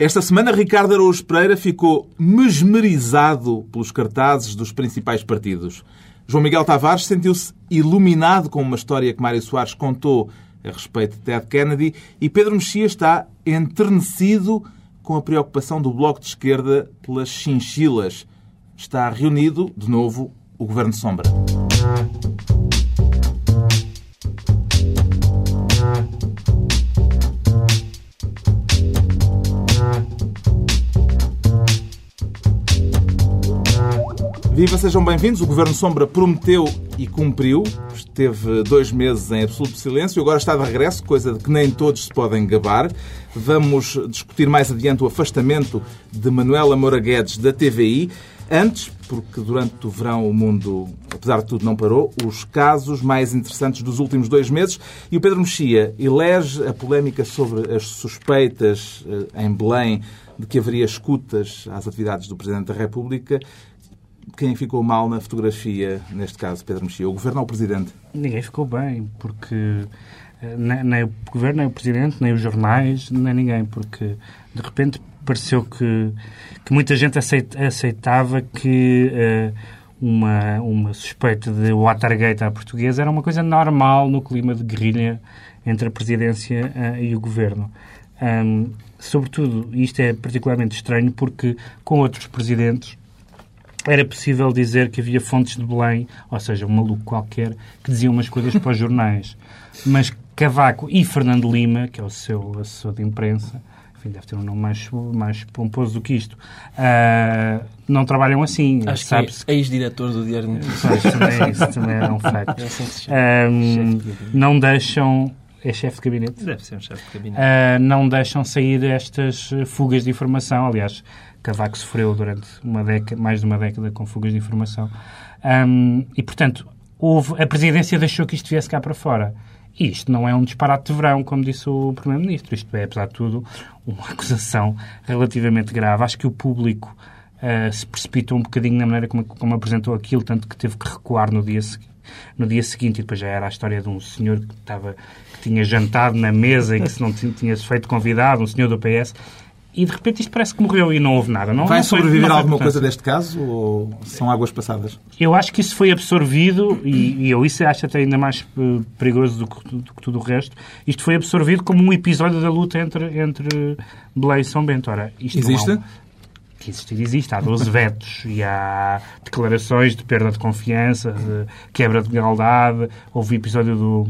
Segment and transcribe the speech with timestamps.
[0.00, 5.84] Esta semana, Ricardo Araújo Pereira ficou mesmerizado pelos cartazes dos principais partidos.
[6.26, 10.30] João Miguel Tavares sentiu-se iluminado com uma história que Mário Soares contou
[10.64, 14.64] a respeito de Ted Kennedy e Pedro Mexia está enternecido
[15.02, 18.26] com a preocupação do Bloco de Esquerda pelas chinchilas.
[18.74, 21.30] Está reunido, de novo, o Governo Sombra.
[34.60, 35.40] Viva, sejam bem-vindos.
[35.40, 36.66] O Governo Sombra prometeu
[36.98, 37.62] e cumpriu.
[37.94, 40.20] Esteve dois meses em absoluto silêncio.
[40.20, 42.92] Agora está de regresso, coisa de que nem todos se podem gabar.
[43.34, 48.10] Vamos discutir mais adiante o afastamento de Manuela Moura Guedes da TVI.
[48.50, 53.32] Antes, porque durante o verão o mundo, apesar de tudo, não parou, os casos mais
[53.32, 54.78] interessantes dos últimos dois meses.
[55.10, 60.02] E o Pedro Mexia elege a polémica sobre as suspeitas eh, em Belém
[60.38, 63.38] de que haveria escutas às atividades do Presidente da República
[64.36, 67.08] quem ficou mal na fotografia, neste caso, Pedro Mexia?
[67.08, 67.92] O Governo ou o Presidente?
[68.14, 69.84] Ninguém ficou bem, porque
[70.42, 74.16] eh, nem, nem, o Governo, nem o Presidente, nem os jornais, nem ninguém, porque
[74.54, 76.12] de repente pareceu que,
[76.64, 79.54] que muita gente aceitava que uh,
[80.00, 85.20] uma, uma suspeita de Watergate à portuguesa era uma coisa normal no clima de guerrilha
[85.64, 87.70] entre a Presidência uh, e o Governo.
[88.20, 92.98] Um, sobretudo, isto é particularmente estranho porque com outros presidentes
[93.86, 98.12] era possível dizer que havia fontes de Belém, ou seja, um maluco qualquer, que diziam
[98.12, 99.36] umas coisas para os jornais.
[99.86, 103.60] Mas Cavaco e Fernando Lima, que é o seu assessor de imprensa,
[103.98, 108.82] enfim, deve ter um nome mais, mais pomposo do que isto, uh, não trabalham assim.
[108.86, 111.04] Acho que é ex-diretor do Diário de Notícias.
[111.04, 112.58] Isso também, isso também é um facto.
[112.58, 113.10] É assim
[113.50, 114.00] um,
[114.32, 115.34] não deixam...
[115.62, 116.42] É chefe de gabinete?
[116.42, 117.42] Deve ser um chefe de gabinete.
[117.42, 120.66] Uh, não deixam sair estas fugas de informação.
[120.66, 121.04] Aliás,
[121.42, 124.90] Cavaco sofreu durante uma década, mais de uma década com fugas de informação.
[125.44, 126.66] Um, e, portanto,
[126.98, 129.34] houve, a presidência deixou que isto viesse cá para fora.
[129.78, 132.54] E isto não é um disparate de verão, como disse o Primeiro-Ministro.
[132.54, 133.44] Isto é, apesar de tudo,
[133.86, 136.04] uma acusação relativamente grave.
[136.04, 136.94] Acho que o público
[137.36, 140.86] uh, se precipitou um bocadinho na maneira como, como apresentou aquilo, tanto que teve que
[140.86, 141.60] recuar no dia,
[142.36, 142.98] no dia seguinte.
[142.98, 144.94] E depois já era a história de um senhor que, estava,
[145.32, 148.68] que tinha jantado na mesa e que se não tinha, tinha feito convidado, um senhor
[148.68, 149.14] do PS
[149.74, 151.52] e de repente isto parece que morreu e não houve nada.
[151.52, 154.98] Não, Vai não sobreviver foi, alguma coisa deste caso ou são águas passadas?
[155.18, 158.84] Eu acho que isso foi absorvido e, e eu isso acho até ainda mais uh,
[158.98, 160.56] perigoso do que, do que, tudo o resto.
[160.86, 163.76] Isto foi absorvido como um episódio da luta entre, entre
[164.14, 164.90] Belém e São Bento.
[164.90, 165.70] Ora, isto Existe?
[165.70, 165.82] Não,
[166.58, 167.34] que existir existe.
[167.34, 172.88] Há 12 vetos e há declarações de perda de confiança, de quebra de lealdade.
[173.14, 174.08] Houve o episódio do,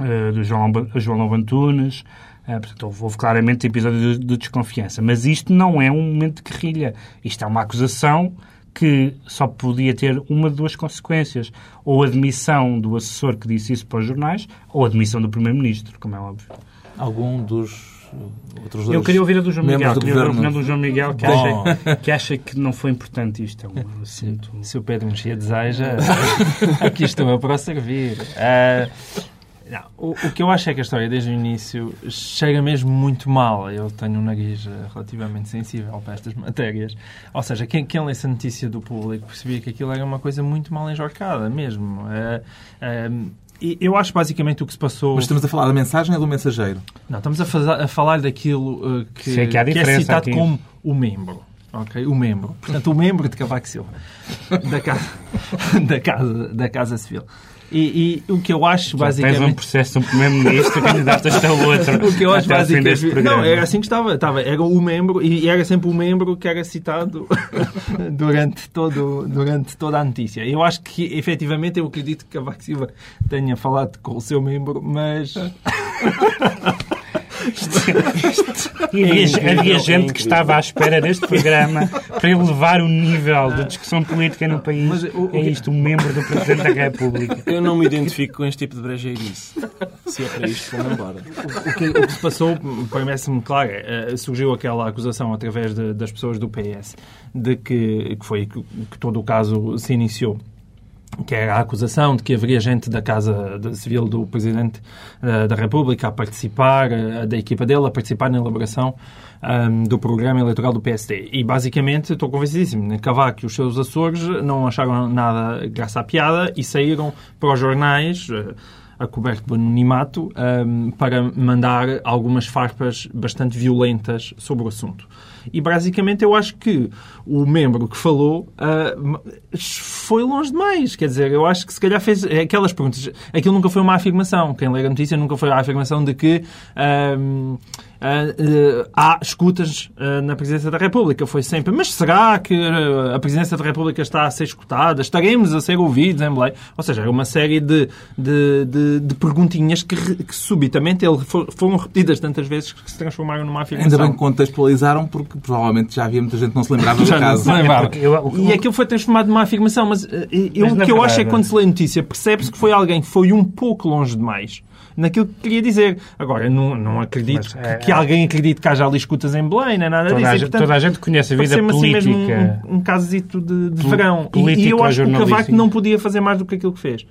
[0.00, 2.04] uh, do João, João Antunes.
[2.46, 5.02] Uh, portanto, houve claramente episódio de, de, desconfiança.
[5.02, 6.94] Mas isto não é um momento de guerrilha.
[7.24, 8.34] Isto é uma acusação
[8.72, 11.50] que só podia ter uma de duas consequências.
[11.84, 15.28] Ou a admissão do assessor que disse isso para os jornais, ou a admissão do
[15.28, 16.46] Primeiro-Ministro, como é óbvio.
[16.96, 17.96] Algum dos
[18.62, 19.94] outros dois Eu queria ouvir a do João Miguel.
[19.94, 23.66] Queria ouvir a do João Miguel, que acha, que acha, que não foi importante isto.
[23.66, 24.50] É um assunto...
[24.62, 25.96] Se o Pedro Mexia deseja,
[26.80, 28.18] aqui estou eu para servir.
[28.20, 28.90] Uh,
[29.70, 32.90] não, o, o, que eu acho é que a história, desde o início, chega mesmo
[32.90, 33.70] muito mal.
[33.70, 36.96] Eu tenho um nariz eh, relativamente sensível para estas matérias.
[37.34, 40.42] Ou seja, quem, quem lê essa notícia do público percebia que aquilo era uma coisa
[40.42, 42.06] muito mal enjorcada, mesmo.
[42.10, 42.42] É,
[42.80, 43.10] é,
[43.80, 45.16] eu acho basicamente o que se passou.
[45.16, 46.80] Mas estamos a falar da mensagem ou do mensageiro?
[47.08, 50.38] Não, estamos a, a falar daquilo uh, que, Sei que, há que é citado aqui.
[50.38, 51.42] como o membro.
[51.72, 52.56] Ok, o membro.
[52.60, 53.90] Portanto, o membro de Cavaco Silva.
[54.70, 55.10] Da Casa,
[55.86, 57.24] da casa, da casa Civil.
[57.70, 59.38] E, e, o que eu acho, Já basicamente...
[59.38, 62.06] Tens um processo, um primeiro-ministro, candidato-te ao outro.
[62.06, 63.06] o que eu acho, basicamente...
[63.22, 64.40] Não, era assim que estava, estava.
[64.40, 67.26] Era o membro, e era sempre o membro que era citado
[68.12, 70.44] durante, todo, durante toda a notícia.
[70.44, 72.88] Eu acho que, efetivamente, eu acredito que Cavaco Silva
[73.28, 75.34] tenha falado com o seu membro, mas...
[78.92, 84.02] havia, havia gente que estava à espera deste programa para elevar o nível de discussão
[84.02, 84.88] política no país.
[84.88, 87.42] Mas, o, é isto, um membro do Presidente da República.
[87.46, 89.54] Eu não me identifico com este tipo de brejeirice.
[90.06, 91.16] Se é para isto, vamos embora.
[91.16, 92.56] O, o, que, o que se passou,
[92.90, 96.96] parece-me claro, é, surgiu aquela acusação através de, das pessoas do PS
[97.34, 100.38] de que, que foi que, que todo o caso se iniciou
[101.24, 104.80] que é a acusação de que haveria gente da Casa Civil do Presidente
[105.22, 108.94] uh, da República a participar, uh, da equipa dele, a participar na elaboração
[109.42, 111.28] um, ehm, do programa eleitoral do PSD.
[111.32, 116.52] E, basicamente, estou convencidíssimo, Cavaco e os seus Açores não acharam nada graça à piada
[116.56, 118.28] e saíram para os jornais...
[118.28, 118.54] Uh,
[118.98, 120.32] a coberto do anonimato
[120.66, 125.06] um, para mandar algumas farpas bastante violentas sobre o assunto.
[125.52, 126.90] E basicamente eu acho que
[127.26, 129.20] o membro que falou uh,
[129.56, 130.96] foi longe demais.
[130.96, 133.10] Quer dizer, eu acho que se calhar fez aquelas perguntas.
[133.32, 134.54] Aquilo nunca foi uma afirmação.
[134.54, 136.42] Quem lê a notícia nunca foi a afirmação de que.
[136.76, 137.58] Uh,
[138.94, 141.26] há escutas uh, na Presidência da República.
[141.26, 142.54] Foi sempre, mas será que
[143.14, 145.00] a Presidência da República está a ser escutada?
[145.00, 146.52] Estaremos a ser ouvidos em Belém?
[146.76, 151.48] Ou seja, é uma série de, de, de, de perguntinhas que, que, subitamente ele for,
[151.56, 153.92] foram repetidas tantas vezes que se transformaram numa afirmação.
[153.92, 157.08] Ainda bem que contextualizaram, porque provavelmente já havia muita gente que não se lembrava do
[157.08, 157.52] caso.
[157.52, 157.90] Lembrava.
[158.38, 160.06] E aquilo foi transformado numa afirmação, mas,
[160.54, 162.72] eu, o que eu acho é que quando se lê a notícia percebe-se que foi
[162.72, 164.62] alguém que foi um pouco longe demais
[164.96, 165.98] naquilo que queria dizer.
[166.18, 169.46] Agora, não, não acredito Mas, é, que, que, alguém acredite que haja ali escutas em
[169.46, 170.30] Belém, nem nada toda disso.
[170.30, 171.98] A, e, portanto, toda a gente conhece a vida política.
[171.98, 174.30] Assim mesmo um, um casito de, de verão.
[174.34, 176.80] E, e, eu acho que o Cavaco não podia fazer mais do que aquilo que
[176.80, 177.06] fez.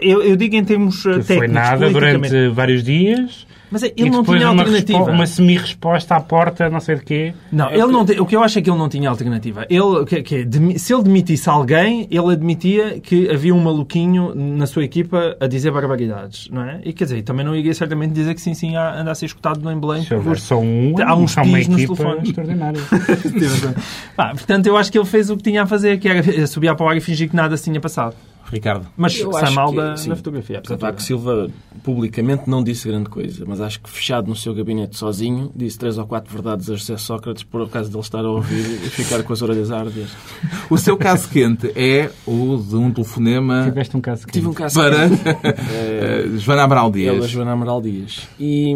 [0.00, 1.36] Eu, eu digo em termos que técnicos.
[1.36, 4.98] Foi nada durante vários dias mas é, ele não tinha alternativa.
[4.98, 7.34] Uma, uma semi-resposta à porta, não sei de quê.
[7.50, 9.66] Não, ele não o que eu acho é que ele não tinha alternativa.
[9.68, 14.84] Ele, que, que, se ele demitisse alguém, ele admitia que havia um maluquinho na sua
[14.84, 16.80] equipa a dizer barbaridades, não é?
[16.84, 19.60] E quer dizer, também não iria certamente dizer que sim, sim, anda a ser escutado
[19.60, 20.02] no Belém.
[20.02, 22.28] Se houver só um, há uns pis nos telefones.
[22.28, 22.80] extraordinário.
[24.16, 26.74] ah, portanto, eu acho que ele fez o que tinha a fazer, que era subir
[26.74, 28.14] para o ar e fingir que nada se tinha passado.
[28.50, 28.86] Ricardo.
[28.96, 30.60] Mas eu sai mal da, na fotografia.
[30.60, 31.50] Cavaco Silva
[31.82, 35.98] publicamente não disse grande coisa, mas acho que fechado no seu gabinete sozinho, disse três
[35.98, 39.22] ou quatro verdades a José Sócrates por causa de ele estar a ouvir e ficar
[39.22, 40.10] com as orelhas ardias.
[40.68, 43.64] O seu caso quente é o de um telefonema...
[43.64, 44.32] Tiveste um caso quente.
[44.32, 45.22] Tive um caso para quente.
[45.72, 46.38] é...
[46.38, 47.16] Joana Amaral Dias.
[47.16, 48.28] Ela, Joana Amaral Dias.
[48.38, 48.74] E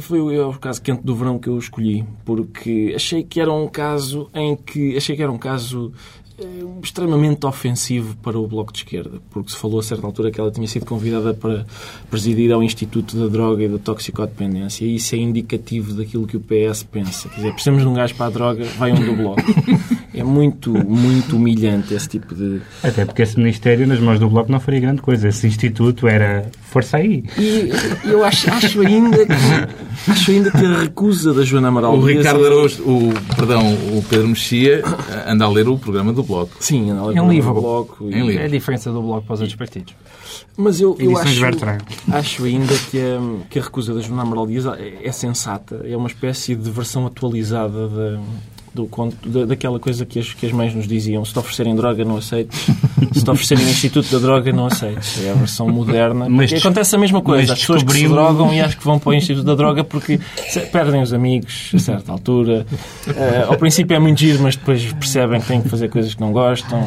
[0.00, 3.66] foi o, o caso quente do verão que eu escolhi, porque achei que era um
[3.68, 4.96] caso em que...
[4.96, 5.92] Achei que era um caso
[6.29, 6.29] é
[6.82, 10.50] extremamente ofensivo para o Bloco de Esquerda, porque se falou a certa altura que ela
[10.50, 11.66] tinha sido convidada para
[12.10, 16.40] presidir ao Instituto da Droga e da Toxicodependência, e isso é indicativo daquilo que o
[16.40, 17.28] PS pensa.
[17.28, 19.42] Quer dizer, precisamos de um gajo para a droga, vai um do Bloco.
[20.12, 22.60] É muito, muito humilhante esse tipo de...
[22.82, 25.28] Até porque esse Ministério, nas mãos do Bloco, não faria grande coisa.
[25.28, 27.24] Esse Instituto era força aí.
[27.38, 27.70] E
[28.04, 31.96] eu acho, acho ainda que, acho ainda que a recusa da Joana Amaral...
[31.96, 34.82] O Ricardo Araújo, o, perdão, o Pedro Mexia
[35.26, 36.56] anda a ler o programa do Bloco.
[36.58, 37.54] Sim, anda a ler é um livro.
[37.54, 38.08] do Bloco.
[38.10, 38.14] E...
[38.14, 38.42] É, livro.
[38.42, 39.94] é a diferença do Bloco para os outros partidos.
[40.56, 41.40] Mas eu, eu acho,
[42.12, 45.82] acho ainda que a, que a recusa da Joana Amaral Dias é, é sensata.
[45.84, 48.20] É uma espécie de versão atualizada da,
[48.74, 51.74] do conto, da, daquela coisa que as, que as mães nos diziam: se te oferecerem
[51.74, 52.66] droga, não aceites.
[53.12, 55.24] se te oferecerem Instituto da Droga, não aceites.
[55.24, 56.28] É a versão moderna.
[56.28, 57.52] Mas acontece a mesma coisa.
[57.52, 60.20] As pessoas que se drogam e acho que vão para o Instituto da Droga porque
[60.70, 62.66] perdem os amigos a certa altura.
[63.06, 66.20] Uh, ao princípio é muito giro, mas depois percebem que têm que fazer coisas que
[66.20, 66.80] não gostam.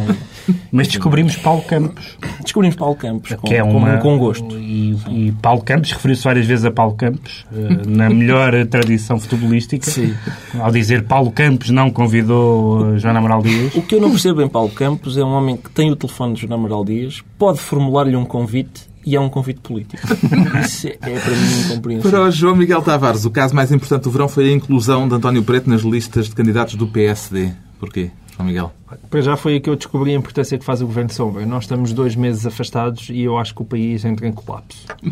[0.72, 2.18] Mas descobrimos Paulo Campos.
[2.42, 4.58] Descobrimos Paulo Campos, com, que é uma, com, com gosto.
[4.58, 9.90] E, e Paulo Campos, referiu-se várias vezes a Paulo Campos, uh, na melhor tradição futebolística,
[9.90, 10.14] Sim.
[10.60, 13.76] ao dizer Paulo Campos não convidou Joana Amaral Dias.
[13.76, 16.36] O que eu não percebo em Paulo Campos é um homem que tem o telefone
[16.36, 20.02] de Joana Amaral Dias, pode formular-lhe um convite e é um convite político.
[20.64, 22.12] Isso é, para mim incompreensível.
[22.12, 25.16] Para o João Miguel Tavares, o caso mais importante do verão foi a inclusão de
[25.16, 27.52] António Preto nas listas de candidatos do PSD.
[27.80, 28.74] Porquê, João Miguel?
[29.10, 31.46] Para já foi aí que eu descobri a importância que faz o Governo Sombra.
[31.46, 34.86] Nós estamos dois meses afastados e eu acho que o país entra em colapso.
[35.04, 35.12] Uh,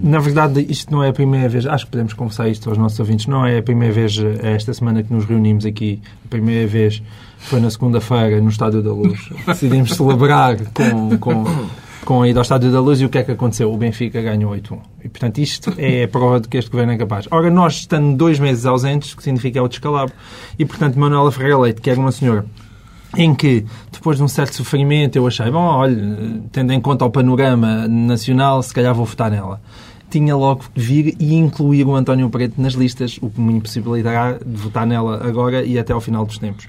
[0.02, 2.98] na verdade, isto não é a primeira vez, acho que podemos conversar isto aos nossos
[2.98, 6.00] ouvintes, não é a primeira vez eh, esta semana que nos reunimos aqui.
[6.24, 7.02] A primeira vez
[7.38, 9.28] foi na segunda-feira no Estádio da Luz.
[9.46, 11.44] Decidimos celebrar com, com
[12.04, 13.72] com a ida ao Estádio da Luz e o que é que aconteceu?
[13.72, 14.78] O Benfica ganhou 8-1.
[15.04, 17.26] E, portanto, isto é a prova de que este governo é capaz.
[17.30, 20.14] Ora, nós estando dois meses ausentes, o que significa é o descalabro.
[20.58, 22.44] E, portanto, Manuela Ferreira Leite, que era uma senhora
[23.16, 27.10] em que, depois de um certo sofrimento, eu achei, bom, olha, tendo em conta o
[27.10, 29.60] panorama nacional, se calhar vou votar nela.
[30.10, 34.38] Tinha logo que vir e incluir o António Preto nas listas, o que me impossibilitará
[34.44, 36.68] de votar nela agora e até ao final dos tempos.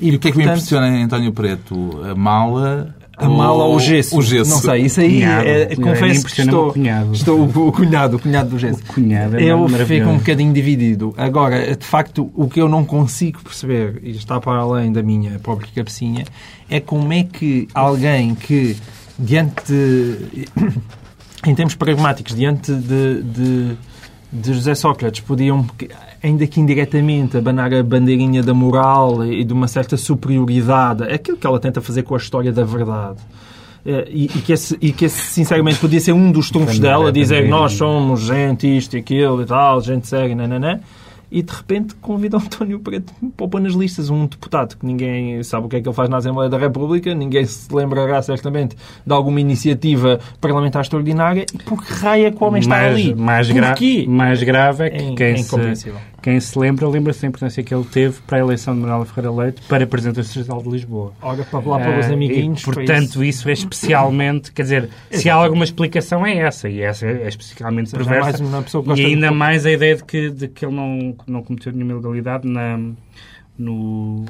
[0.00, 2.00] E, e o que é que me impressiona em António Preto?
[2.04, 4.16] A mala, a mala ou o gesso.
[4.16, 4.50] O gesso.
[4.50, 7.12] Não sei, isso aí, cunhado, é, confesso que estou, cunhado.
[7.12, 8.80] estou o, cunhado, o cunhado do gesso.
[8.82, 11.14] O cunhado é eu fico um bocadinho dividido.
[11.16, 15.38] Agora, de facto, o que eu não consigo perceber, e está para além da minha
[15.38, 16.24] própria cabecinha,
[16.68, 18.76] é como é que alguém que,
[19.18, 20.46] diante de,
[21.46, 23.76] em termos pragmáticos, diante de, de,
[24.30, 25.66] de José Sócrates, podiam
[26.26, 31.36] ainda que indiretamente, abanar a bandeirinha da moral e de uma certa superioridade, é aquilo
[31.36, 33.18] que ela tenta fazer com a história da verdade.
[33.84, 37.12] Eh, e, e, que esse, e que esse, sinceramente, podia ser um dos trunfos dela,
[37.12, 40.80] dizer nós somos gente, isto e aquilo e tal, gente séria, nananã.
[41.30, 45.66] e de repente convida António Preto para pôr nas listas um deputado que ninguém sabe
[45.66, 49.12] o que é que ele faz na Assembleia da República, ninguém se lembrará certamente de
[49.12, 51.46] alguma iniciativa parlamentar extraordinária.
[51.52, 53.14] E por que raio é que o homem está mais, ali?
[53.14, 53.74] Mais, gra
[54.08, 55.92] mais grave é que é, quem, é se,
[56.26, 59.30] quem se lembra, lembra-se da importância que ele teve para a eleição de Manuel Ferreira
[59.30, 61.12] Leite para Presidente Distrital de Lisboa.
[61.22, 62.62] Olha, para lá para os ah, amiguinhos.
[62.62, 63.24] E, portanto, isso.
[63.24, 63.48] isso.
[63.48, 68.42] é especialmente, quer dizer, se há alguma explicação é essa, e essa é especialmente perversa.
[68.96, 72.48] e ainda mais a ideia de que, de que ele não não cometeu nenhuma ilegalidade
[72.48, 72.76] na,
[73.58, 74.24] no,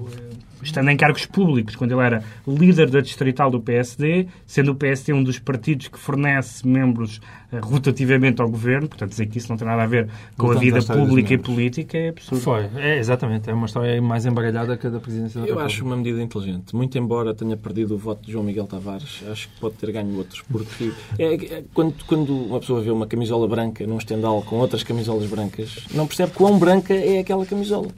[0.63, 5.13] estando em cargos públicos, quando ele era líder da distrital do PSD, sendo o PSD
[5.13, 7.21] um dos partidos que fornece membros
[7.53, 10.55] uh, rotativamente ao governo, portanto, dizer que isso não tem nada a ver com a
[10.55, 12.43] vida pública e política é absurdo.
[12.43, 15.85] Foi, é, exatamente, é uma história mais embaralhada que a da presidência da Eu acho
[15.85, 19.61] uma medida inteligente, muito embora tenha perdido o voto de João Miguel Tavares, acho que
[19.61, 23.87] pode ter ganho outros, porque é, é, quando, quando uma pessoa vê uma camisola branca
[23.87, 27.89] num estendal com outras camisolas brancas, não percebe quão branca é aquela camisola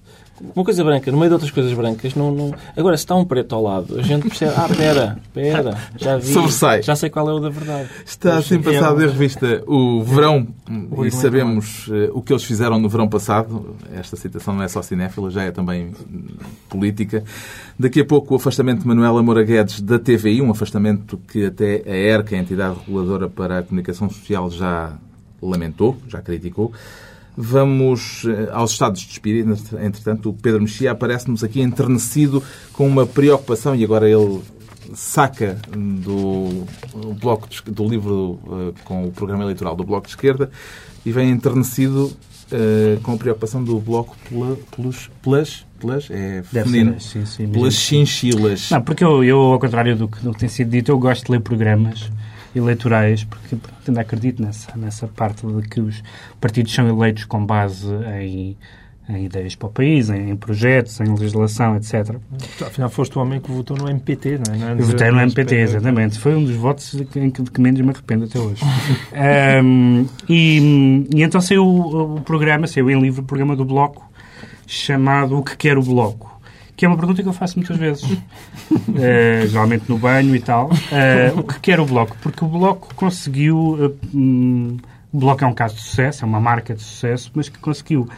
[0.55, 2.55] uma coisa branca, no meio de outras coisas brancas, não, não...
[2.77, 6.33] agora se está um preto ao lado, a gente percebe, ah, pera, pera, já vi,
[6.33, 6.83] Sobressai.
[6.83, 7.89] já sei qual é o da verdade.
[8.05, 9.05] Está assim passado é...
[9.05, 10.47] em revista o verão
[10.91, 13.77] o e sabemos uh, o que eles fizeram no verão passado.
[13.93, 15.93] Esta citação não é só cinéfila, já é também
[16.69, 17.25] política.
[17.79, 21.83] Daqui a pouco o afastamento de Manuela Moura Guedes da TVI, um afastamento que até
[21.87, 24.93] a ERC, a entidade reguladora para a comunicação social, já
[25.41, 26.73] lamentou, já criticou.
[27.41, 29.57] Vamos eh, aos estados de espírito.
[29.81, 32.43] Entretanto, o Pedro Mexia aparece-nos aqui enternecido
[32.73, 34.43] com uma preocupação e agora ele
[34.93, 36.67] saca do,
[37.21, 40.51] bloco de, do livro uh, com o programa eleitoral do Bloco de Esquerda
[41.07, 42.07] e vem enternecido
[42.51, 44.17] uh, com a preocupação do Bloco
[44.75, 48.69] pelos, pelas, pelas é feminino, sim, sim, pelas chinchilas.
[48.71, 51.27] Não, porque eu, eu, ao contrário do que, do que tem sido dito, eu gosto
[51.27, 52.11] de ler programas
[52.55, 56.03] eleitorais, porque ainda acredito nessa, nessa parte de que os
[56.41, 57.87] partidos são eleitos com base
[58.21, 58.57] em,
[59.09, 62.17] em ideias para o país, em, em, projetos, em legislação, etc.
[62.61, 64.73] Afinal, foste o homem que votou no MPT, não é?
[64.73, 66.19] Eu votei no MPT, exatamente.
[66.19, 68.63] Foi um dos votos de que, que menos me arrependo até hoje.
[69.65, 74.11] um, e, e, então saiu o, o programa, saiu em livro o programa do Bloco,
[74.67, 76.38] chamado O que Quer o Bloco
[76.79, 78.17] que é uma pergunta que eu faço muitas vezes, uh,
[79.49, 80.69] geralmente no banho e tal.
[80.69, 82.17] Uh, o que quer o Bloco?
[82.23, 83.59] Porque o Bloco conseguiu.
[83.59, 84.77] Uh, um,
[85.13, 88.09] o Bloco é um caso de sucesso, é uma marca de sucesso, mas que conseguiu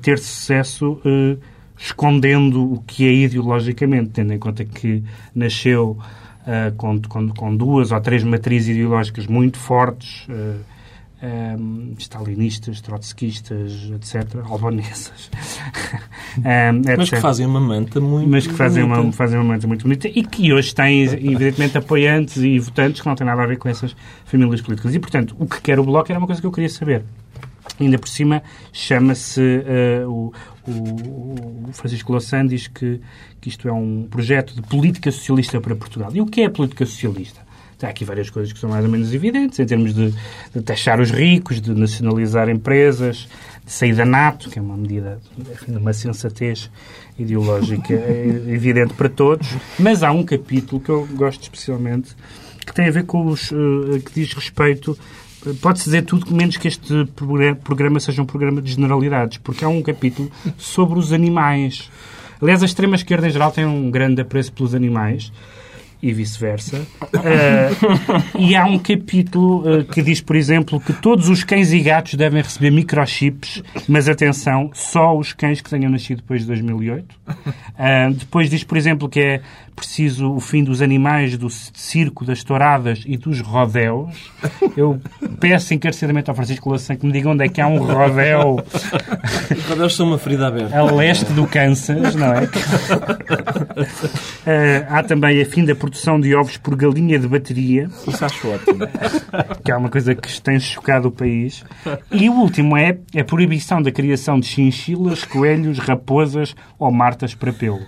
[0.00, 1.00] ter sucesso
[1.76, 5.02] escondendo o que é ideologicamente, tendo em conta que
[5.34, 5.98] nasceu
[6.76, 10.28] com, com, com, duas ou três matrizes ideológicas muito fortes
[11.22, 15.30] um, stalinistas, trotskistas, etc., albanesas.
[16.38, 19.82] um, Mas que fazem uma manta muito Mas que fazem uma, fazem uma manta muito
[19.82, 23.58] bonita e que hoje têm, evidentemente, apoiantes e votantes que não têm nada a ver
[23.58, 24.94] com essas famílias políticas.
[24.94, 27.04] E, portanto, o que quer o Bloco era uma coisa que eu queria saber.
[27.78, 30.32] Ainda por cima, chama-se uh, o,
[30.68, 33.00] o, Francisco Louçã diz que,
[33.40, 36.10] que isto é um projeto de política socialista para Portugal.
[36.12, 37.40] E o que é a política socialista?
[37.84, 40.14] Há aqui várias coisas que são mais ou menos evidentes, em termos de,
[40.54, 43.28] de taxar os ricos, de nacionalizar empresas,
[43.64, 46.70] de sair da NATO, que é uma medida enfim, uma sensatez
[47.18, 47.94] ideológica
[48.48, 49.48] evidente para todos.
[49.78, 52.14] Mas há um capítulo que eu gosto especialmente,
[52.66, 53.50] que tem a ver com os.
[53.50, 54.96] Uh, que diz respeito
[55.60, 57.04] pode-se dizer tudo menos que este
[57.64, 61.90] programa seja um programa de generalidades, porque há um capítulo sobre os animais.
[62.40, 65.32] Aliás, a extrema-esquerda em geral tem um grande apreço pelos animais
[66.02, 66.78] e vice-versa.
[67.00, 71.80] Uh, e há um capítulo uh, que diz, por exemplo, que todos os cães e
[71.80, 77.04] gatos devem receber microchips, mas atenção, só os cães que tenham nascido depois de 2008.
[77.04, 77.34] Uh,
[77.78, 79.40] eh, depois diz, por exemplo, que é
[79.74, 84.30] preciso o fim dos animais, do circo, das touradas e dos rodéus.
[84.76, 85.00] Eu
[85.40, 88.56] peço encarecidamente ao Francisco Louçã que me diga onde é que há um rodéu.
[89.50, 90.78] Os rodéus são uma ferida aberta.
[90.78, 92.48] A leste do Kansas, não é?
[94.88, 97.88] há também a fim da produção de ovos por galinha de bateria.
[98.06, 98.86] Isso acho ótimo.
[99.64, 101.64] Que é uma coisa que tem chocado o país.
[102.10, 107.52] E o último é a proibição da criação de chinchilas, coelhos, raposas ou martas para
[107.52, 107.80] pelo.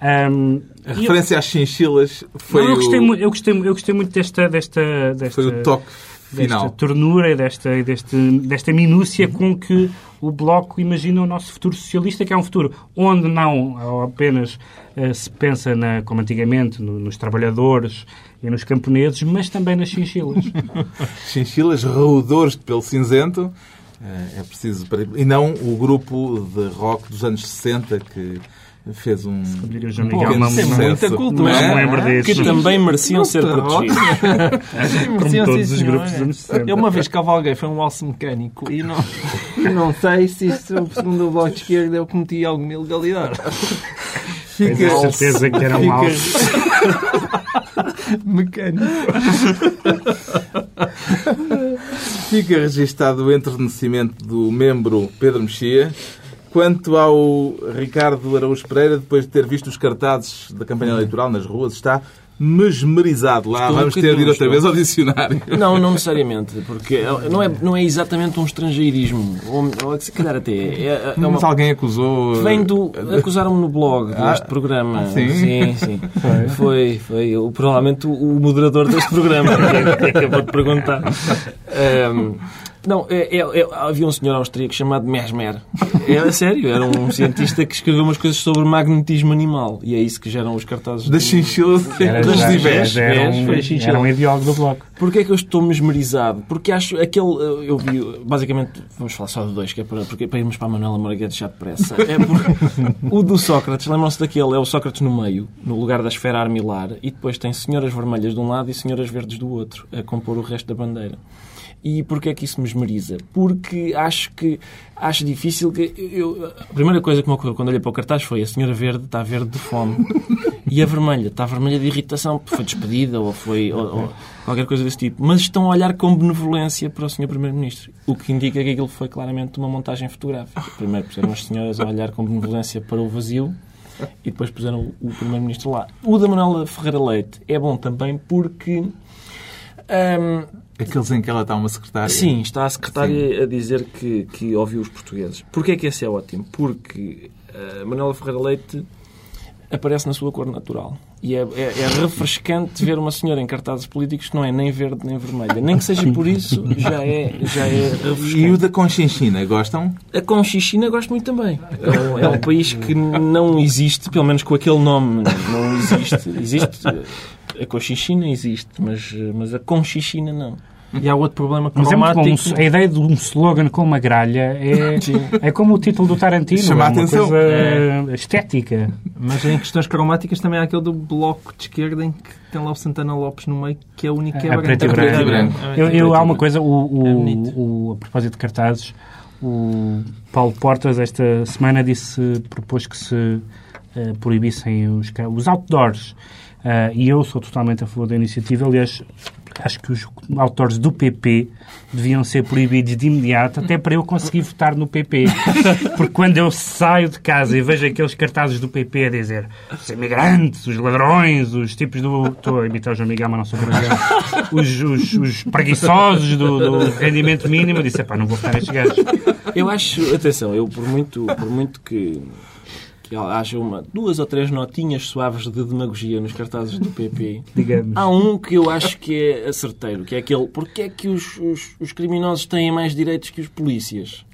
[0.00, 1.38] Um, a referência eu...
[1.38, 3.14] às chinchilas foi Não, eu, gostei, o...
[3.14, 5.30] eu, gostei, eu gostei muito desta, desta, desta...
[5.30, 5.86] Foi o toque
[6.28, 6.62] final.
[6.62, 9.32] Desta ternura, desta, desta, desta minúcia uhum.
[9.32, 9.90] com que
[10.20, 14.58] o Bloco imagina o nosso futuro socialista, que é um futuro onde não apenas
[14.96, 18.04] uh, se pensa, na, como antigamente, no, nos trabalhadores
[18.42, 20.44] e nos camponeses, mas também nas chinchilas.
[21.28, 23.42] chinchilas, roedores de pelo cinzento,
[24.00, 24.86] uh, é preciso...
[25.16, 28.40] E não o grupo de rock dos anos 60 que
[28.92, 29.42] fez um.
[29.42, 31.52] Diria o João Miguel, uma, tem muita cultura.
[31.52, 32.24] Mas não lembro disso.
[32.24, 33.96] Que também mereciam ser protegidos.
[35.06, 36.70] Como todos os grupos dos anos 60.
[36.70, 38.96] Eu uma vez cavalguei, foi um alce mecânico e não,
[39.74, 43.38] não sei se isto, segundo o Bloco de Esquerda, eu cometi alguma ilegalidade.
[44.58, 46.38] Fica a certeza que era um alce.
[48.24, 48.84] mecânico.
[52.28, 55.92] Fica registado o entrenecimento do membro Pedro Mexia.
[56.58, 61.46] Quanto ao Ricardo Araújo Pereira, depois de ter visto os cartazes da campanha eleitoral nas
[61.46, 62.02] ruas, está
[62.36, 63.48] mesmerizado.
[63.48, 65.40] Lá Estou um vamos ter de ir outra vez ao dicionário.
[65.56, 69.38] Não, não necessariamente, porque não é, não é exatamente um estrangeirismo.
[69.46, 72.42] Ou, ou se calhar até é, é uma, Mas alguém acusou.
[72.42, 72.90] Vem do.
[73.16, 75.06] Acusaram-me no blog Ah, deste programa.
[75.10, 75.28] sim?
[75.28, 75.76] sim.
[75.76, 76.00] sim.
[76.56, 77.36] Foi, foi.
[77.36, 78.10] o- provavelmente o,
[78.40, 79.52] moderador deste programa
[79.96, 81.02] que, acabou de perguntar.
[81.70, 82.34] Ahm,
[82.88, 85.60] não, é- é- é- havia um senhor austríaco chamado Mesmer.
[86.08, 89.78] Era sério, era um cientista que escreveu umas coisas sobre magnetismo animal.
[89.82, 91.08] E é isso que geram os cartazes.
[91.10, 92.96] Das chinchilas das divés.
[92.96, 93.52] era, um,
[93.82, 94.86] era um ideólogo do bloco.
[94.98, 96.42] Porquê é que eu estou mesmerizado?
[96.48, 97.26] Porque acho aquele.
[97.68, 100.66] Eu vi, basicamente, vamos falar só de dois, que é para, porque, para irmos para
[100.66, 101.94] a Manuela Moraguete já depressa.
[101.94, 104.54] É porque o do Sócrates, lembram-se daquele?
[104.54, 108.32] É o Sócrates no meio, no lugar da esfera armilar, e depois tem senhoras vermelhas
[108.34, 111.18] de um lado e senhoras verdes do outro, a compor o resto da bandeira.
[111.82, 113.18] E porquê é que isso me esmeriza?
[113.32, 114.58] Porque acho que
[114.96, 115.94] acho difícil que.
[115.96, 118.74] Eu, a primeira coisa que me ocorreu quando olhei para o cartaz foi a senhora
[118.74, 119.96] verde está verde de fome.
[120.70, 123.72] E a vermelha está vermelha de irritação, porque foi despedida ou foi.
[123.72, 124.12] Ou, ou
[124.44, 125.24] qualquer coisa desse tipo.
[125.24, 127.90] Mas estão a olhar com benevolência para o senhor Primeiro-Ministro.
[128.06, 130.62] O que indica que aquilo foi claramente uma montagem fotográfica.
[130.76, 133.54] Primeiro puseram as senhoras a olhar com benevolência para o vazio
[134.24, 135.86] e depois puseram o Primeiro-Ministro lá.
[136.02, 138.84] O da Manuela Ferreira Leite é bom também porque.
[139.88, 140.46] Hum,
[140.78, 142.08] Aqueles em que ela está uma secretária.
[142.08, 145.44] Sim, está a secretária a dizer que, que ouviu os portugueses.
[145.50, 146.46] Porquê é que esse é ótimo?
[146.52, 148.86] Porque a Manuela Ferreira Leite
[149.70, 150.96] aparece na sua cor natural.
[151.22, 154.70] E é, é- é refrescante ver uma senhora em cartazes políticos que não é nem
[154.70, 155.60] verde nem vermelha.
[155.60, 158.38] Nem que seja por isso, já é, já é refrescante.
[158.38, 159.94] E o da Conchinchina, gostam?
[160.14, 161.58] A Conchichina gosto muito também.
[161.82, 166.28] É um, é um país que não existe, pelo menos com aquele nome, não existe.
[166.40, 166.86] Existe.
[167.60, 170.56] A Conchichina existe, mas, mas a Conchichina não.
[170.92, 172.22] E há outro problema Mas é muito bom.
[172.22, 172.58] cromático.
[172.58, 174.98] A ideia de um slogan com uma gralha é,
[175.48, 176.62] é como o título do Tarantino.
[176.62, 177.28] Chama é a uma atenção.
[177.28, 178.90] coisa estética.
[179.18, 182.70] Mas em questões cromáticas também há aquele do Bloco de Esquerda em que tem lá
[182.70, 185.54] o Santana Lopes no meio, que é o único que é, É preto e branco.
[185.76, 186.64] É Eu, eu- há uma coisa, o,
[187.06, 188.94] É o, o- a propósito de cartazes,
[189.42, 193.40] o Paulo Portas esta semana disse, propôs que se
[193.94, 196.16] eh, proibissem os, os outdoors.
[196.64, 198.66] Ah, e eu sou totalmente a favor da iniciativa.
[198.66, 199.02] Aliás,
[199.62, 201.48] acho que os outdoors do PP
[201.92, 205.24] deviam ser proibidos de imediato, até para eu conseguir votar no PP.
[205.96, 209.88] Porque quando eu saio de casa e vejo aqueles cartazes do PP a dizer os
[209.88, 212.28] imigrantes, os ladrões, os tipos do.
[212.28, 213.96] Estou a imitar o João Miguel, mas não sou brasileiro.
[214.52, 218.72] Os, os, os preguiçosos do, do rendimento mínimo, eu disse: pá, não vou votar nestes
[218.72, 218.96] gajos.
[219.54, 222.22] Eu acho, atenção, eu por muito, por muito que,
[223.08, 227.96] que haja uma, duas ou três notinhas suaves de demagogia nos cartazes do PP, Digamos.
[227.96, 231.38] há um que eu acho que é acerteiro, que é aquele, porque é que os,
[231.38, 234.24] os, os criminosos têm mais direitos que os polícias?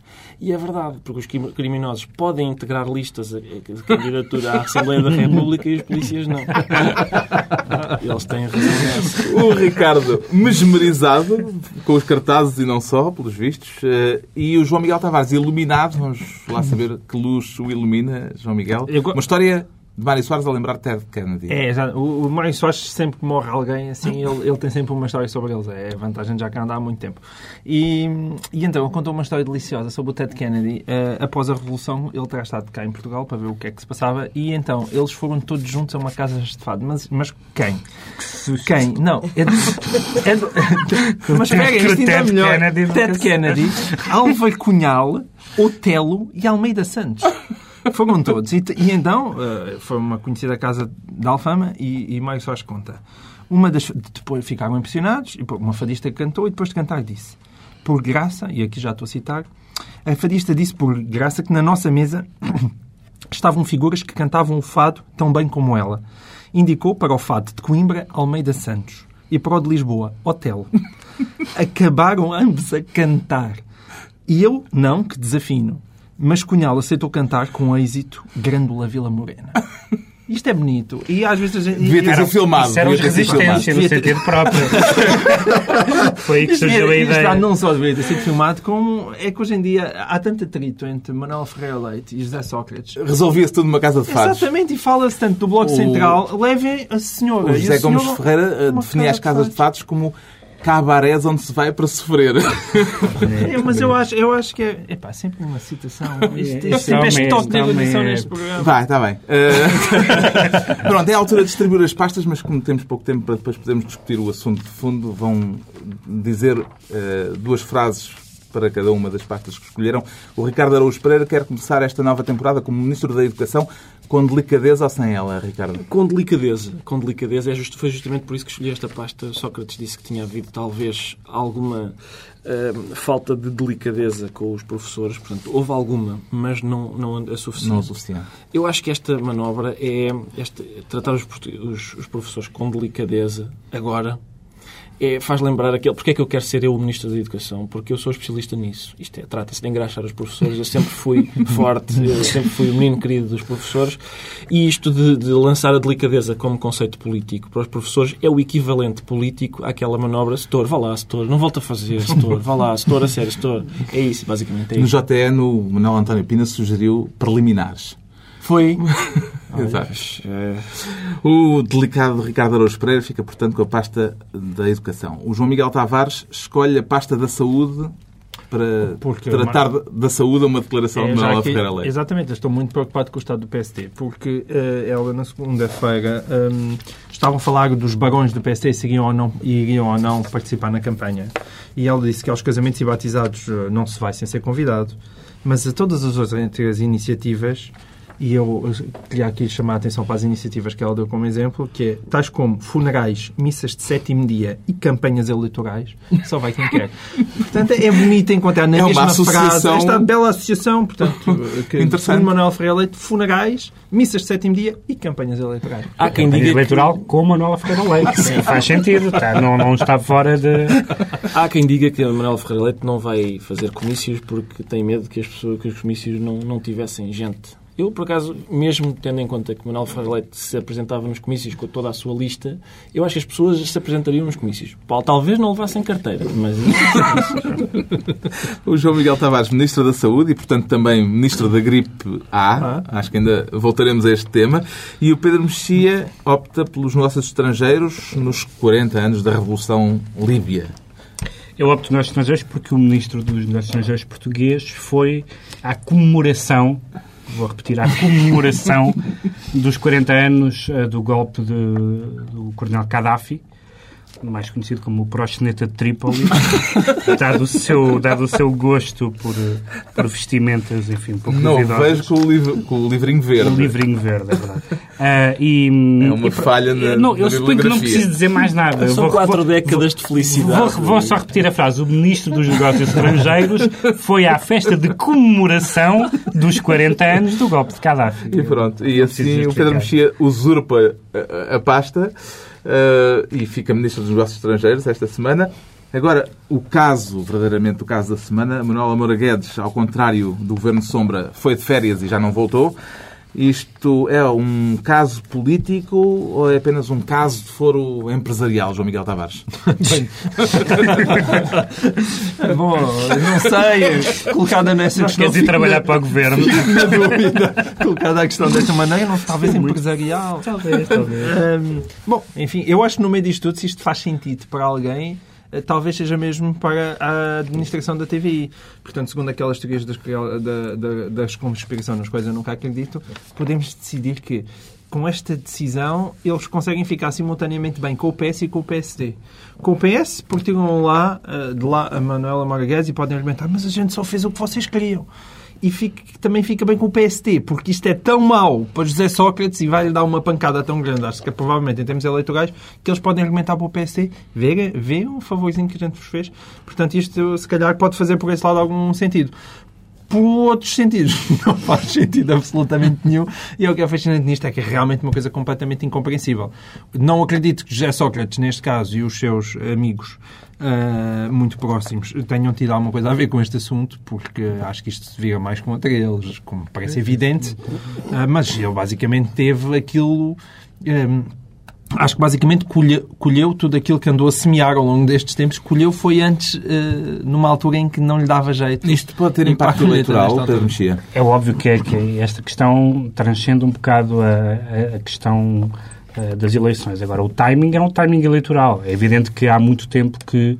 [0.46, 5.08] E é verdade, porque os crim- criminosos podem integrar listas de candidatura à Assembleia da
[5.08, 6.40] República e os polícias não.
[8.02, 9.36] Eles têm razão nessa.
[9.44, 11.54] O Ricardo mesmerizado
[11.84, 13.70] com os cartazes e não só, pelos vistos.
[13.82, 15.96] eh, E o João Miguel Tavares iluminado.
[15.96, 18.86] Vamos lá saber que luz o ilumina, João Miguel.
[19.02, 21.52] Uma história de Mário Soares a lembrar Ted Kennedy.
[21.52, 21.72] É.
[21.94, 25.28] O, o Mário Soares, sempre que morre alguém, assim, ele, ele tem sempre uma história
[25.28, 25.68] sobre eles.
[25.68, 27.20] É a vantagem já que anda há muito tempo.
[27.64, 28.04] E,
[28.52, 30.82] e então, ele contou uma história deliciosa sobre o Ted Kennedy.
[30.86, 33.70] Eh, após a Revolução, ele terá estado cá em Portugal para ver o que é
[33.70, 34.28] que se passava.
[34.34, 36.84] E então, eles foram todos juntos a uma casa de fado.
[36.84, 37.78] Mas, mas quem?
[38.66, 38.94] Quem?
[38.94, 39.22] Não.
[39.36, 41.54] É, de- é de- mas o isto
[42.00, 42.52] ainda é Ted melhor.
[42.58, 43.66] Kennedy Ted Kennedy,
[44.10, 45.20] Alva Cunhal,
[45.56, 47.22] Otelo e Almeida Santos.
[47.92, 48.52] Foram todos.
[48.52, 53.00] E, e então, eh, foi uma conhecida casa de Alfama e, e Mário Soares conta.
[53.48, 57.36] Uma das, depois ficaram impressionados, e uma fadista cantou e depois de cantar disse,
[57.84, 59.44] por graça, e aqui já estou a citar,
[60.04, 62.26] a fadista disse por graça que na nossa mesa
[63.30, 66.02] estavam figuras que cantavam o fado tão bem como ela.
[66.52, 70.66] Indicou para o fado de Coimbra Almeida Santos e para o de Lisboa Otelo.
[71.56, 73.58] Acabaram ambos a cantar.
[74.26, 75.82] E eu, não, que desafino.
[76.18, 79.52] Mas Cunhal aceitou cantar com êxito Grândola Vila Morena.
[80.26, 81.02] Isto é bonito.
[81.06, 81.80] E às vezes a gente.
[81.80, 82.70] Devia ter sido filmado.
[82.70, 84.60] Isso era resistência no sentido próprio.
[86.16, 87.28] Foi aí que surgiu a ideia.
[87.28, 90.44] Isto não só deveria ter sido filmado, como é que hoje em dia há tanto
[90.44, 92.94] atrito entre Manuel Ferreira Leite e José Sócrates.
[92.96, 94.38] Resolvia-se tudo numa casa de fados.
[94.38, 95.76] Exatamente, e fala-se tanto do Bloco o...
[95.76, 96.38] Central.
[96.38, 97.52] Levem a senhora.
[97.52, 100.14] O José Gomes Ferreira definia as casas de fados como
[100.64, 102.36] cabarés onde se vai para sofrer.
[102.36, 106.08] É, mas eu acho, eu acho que é epá, sempre uma citação.
[106.34, 108.62] Isto, isto sempre é estoque de erudição neste programa.
[108.62, 109.14] Vai, está bem.
[109.14, 110.88] Uh...
[110.88, 113.58] Pronto, é a altura de distribuir as pastas, mas como temos pouco tempo para depois
[113.58, 115.56] podermos discutir o assunto de fundo, vão
[116.06, 116.66] dizer uh,
[117.38, 118.10] duas frases
[118.54, 120.02] para cada uma das pastas que escolheram.
[120.36, 123.68] O Ricardo Araújo Pereira quer começar esta nova temporada como Ministro da Educação
[124.08, 125.84] com delicadeza ou sem ela, Ricardo?
[125.84, 126.72] Com delicadeza.
[126.84, 127.50] Com delicadeza.
[127.50, 129.32] É just, foi justamente por isso que escolhi esta pasta.
[129.32, 131.94] Sócrates disse que tinha havido talvez alguma
[132.44, 135.18] uh, falta de delicadeza com os professores.
[135.18, 137.72] Portanto, houve alguma, mas não, não a suficiente.
[137.72, 138.26] Não a suficiente.
[138.52, 141.26] Eu acho que esta manobra é esta, tratar os,
[141.62, 144.18] os, os professores com delicadeza agora
[145.00, 145.94] é, faz lembrar aquele.
[145.94, 147.66] Porque é que eu quero ser eu o Ministro da Educação?
[147.66, 148.94] Porque eu sou especialista nisso.
[148.98, 150.58] Isto é, trata-se de engraxar os professores.
[150.58, 153.98] Eu sempre fui forte, eu sempre fui o menino querido dos professores.
[154.50, 158.38] E isto de, de, lançar a delicadeza como conceito político para os professores é o
[158.38, 160.36] equivalente político àquela manobra.
[160.36, 163.64] Setor, vá lá, setor, não volta a fazer, setor, vá lá, setor, a sério, setor.
[163.92, 164.74] É isso, basicamente.
[164.74, 167.96] É no JN, o Manuel António Pina sugeriu preliminares.
[168.44, 168.76] Foi.
[169.58, 169.92] Exato.
[170.26, 170.56] É...
[171.22, 175.18] O delicado Ricardo Araújo Pereira fica, portanto, com a pasta da educação.
[175.24, 177.88] O João Miguel Tavares escolhe a pasta da saúde
[178.50, 179.84] para porque tratar uma...
[179.90, 181.88] da saúde uma declaração é, de Manuela Ferreira Leite.
[181.88, 186.76] Exatamente, estou muito preocupado com o estado do PSD, porque uh, ela na segunda-feira um,
[187.10, 190.70] estavam a falar dos barões do PSD se iriam ou, não, iriam ou não participar
[190.70, 191.28] na campanha.
[191.74, 194.94] E ela disse que aos casamentos e batizados uh, não se vai sem ser convidado,
[195.42, 197.72] mas a todas as outras iniciativas
[198.18, 198.70] e eu
[199.08, 201.98] queria aqui chamar a atenção para as iniciativas que ela deu como exemplo, que é
[202.08, 206.90] tais como funerais, missas de sétimo dia e campanhas eleitorais, só vai quem quer.
[207.36, 211.14] portanto, é bonito encontrar na é mesma frase esta bela associação, portanto,
[211.68, 212.22] que Interessante.
[212.22, 215.86] Manuel Ferreira Leite, funerais, missas de sétimo dia e campanhas eleitorais.
[215.98, 217.04] Há quem diga eleitoral que...
[217.04, 218.20] com Manuel Ferreira Leite.
[218.22, 219.40] Sim, faz sentido, tá?
[219.40, 220.66] não, não está fora de...
[221.34, 225.20] Há quem diga que Manuel Ferreira Leite não vai fazer comícios porque tem medo que,
[225.20, 229.26] as pessoas, que os comícios não, não tivessem gente eu, por acaso, mesmo tendo em
[229.26, 232.56] conta que Manuel Ferreira Leite se apresentava nos comícios com toda a sua lista,
[232.94, 234.76] eu acho que as pessoas se apresentariam nos comícios.
[234.86, 236.56] Paulo, talvez não levassem carteira, mas...
[238.64, 242.78] o João Miguel Tavares, Ministro da Saúde e, portanto, também Ministro da Gripe A.
[242.78, 242.98] Ah.
[242.98, 244.64] Acho que ainda voltaremos a este tema.
[245.00, 250.68] E o Pedro Mexia opta pelos negócios estrangeiros nos 40 anos da Revolução Líbia.
[251.58, 255.24] Eu opto nos estrangeiros porque o Ministro dos Negócios Estrangeiros português foi
[255.62, 256.80] à comemoração
[257.34, 258.94] vou repetir, à comemoração
[259.52, 261.54] dos 40 anos uh, do golpe de,
[262.32, 263.40] do Coronel Gaddafi,
[264.30, 266.24] mais conhecido como o proxeneta de Trípoli,
[267.18, 269.34] dado, o seu, dado o seu gosto por,
[269.94, 273.50] por vestimentas, enfim, pouco Não, vejo com o, livro, com o livrinho verde.
[273.50, 274.62] O livrinho verde, é verdade.
[274.70, 278.52] Uh, e, é uma e, falha na Não, eu suponho que não preciso dizer mais
[278.52, 278.88] nada.
[278.88, 280.72] São vou, quatro vou, décadas de felicidade.
[280.74, 281.82] Vou, vou, só repetir a frase.
[281.82, 287.74] O Ministro dos Negócios Estrangeiros foi à festa de comemoração dos 40 anos do golpe
[287.74, 288.30] de Gaddafi.
[288.32, 288.86] E pronto.
[288.86, 292.53] E assim o Pedro Mexia usurpa a, a pasta uh,
[293.30, 295.50] e fica Ministro dos Negócios Estrangeiros esta semana.
[295.92, 300.82] Agora, o caso, verdadeiramente o caso da semana, Manuel Moura Guedes, ao contrário do Governo
[300.82, 302.76] Sombra, foi de férias e já não voltou.
[303.34, 309.04] Isto é um caso político ou é apenas um caso de foro empresarial, João Miguel
[309.04, 309.44] Tavares?
[312.56, 314.32] Bom, não sei.
[314.32, 315.24] Colocada nessa questão.
[315.24, 316.46] Queres ir trabalhar para o governo?
[316.46, 317.74] Na dúvida.
[317.82, 320.40] Colocada a questão desta maneira, não, talvez empresarial.
[320.44, 321.60] Talvez, talvez.
[321.60, 324.64] Um, bom, enfim, eu acho que no meio disto tudo, se isto faz sentido para
[324.64, 325.18] alguém
[325.62, 328.50] talvez seja mesmo para a administração da TVI.
[328.82, 333.02] Portanto, segundo aquelas teorias das, da, da, das conspiração nas quais eu nunca acredito,
[333.36, 334.44] podemos decidir que
[334.90, 339.14] com esta decisão, eles conseguem ficar simultaneamente bem com o PS e com o PSD.
[339.58, 343.48] Com o PS, porque tiram lá, eh, de lá a Manuela Margues e podem argumentar,
[343.48, 345.04] mas a gente só fez o que vocês queriam
[345.62, 345.70] e
[346.20, 349.66] também fica bem com o PST, porque isto é tão mau para José Sócrates e
[349.66, 353.00] vai-lhe dar uma pancada tão grande, acho que é provavelmente em termos eleitorais, que eles
[353.00, 356.30] podem argumentar para o PST, vê, vê o favorzinho que a gente vos fez.
[356.64, 359.32] Portanto, isto se calhar pode fazer por esse lado algum sentido.
[360.08, 361.14] Por outros sentidos.
[361.46, 363.26] Não faz sentido absolutamente nenhum.
[363.58, 366.50] E o que é fascinante nisto é que é realmente uma coisa completamente incompreensível.
[366.92, 370.18] Não acredito que José Sócrates, neste caso, e os seus amigos
[370.60, 374.88] uh, muito próximos tenham tido alguma coisa a ver com este assunto, porque acho que
[374.88, 377.52] isto se vira mais contra eles, como parece evidente.
[377.52, 380.36] Uh, mas ele basicamente teve aquilo.
[380.86, 381.24] Um,
[381.96, 385.58] acho que basicamente colheu, colheu, tudo aquilo que andou a semear ao longo destes tempos,
[385.58, 386.60] colheu foi antes, uh,
[387.24, 388.90] numa altura em que não lhe dava jeito.
[388.90, 390.98] Isto pode ter impacto eleitoral, Pedro Mexia?
[391.14, 395.70] É óbvio que, é, que esta questão transcende um bocado a, a questão
[396.16, 397.02] uh, das eleições.
[397.02, 398.82] Agora, o timing é um timing eleitoral.
[398.84, 400.58] É evidente que há muito tempo que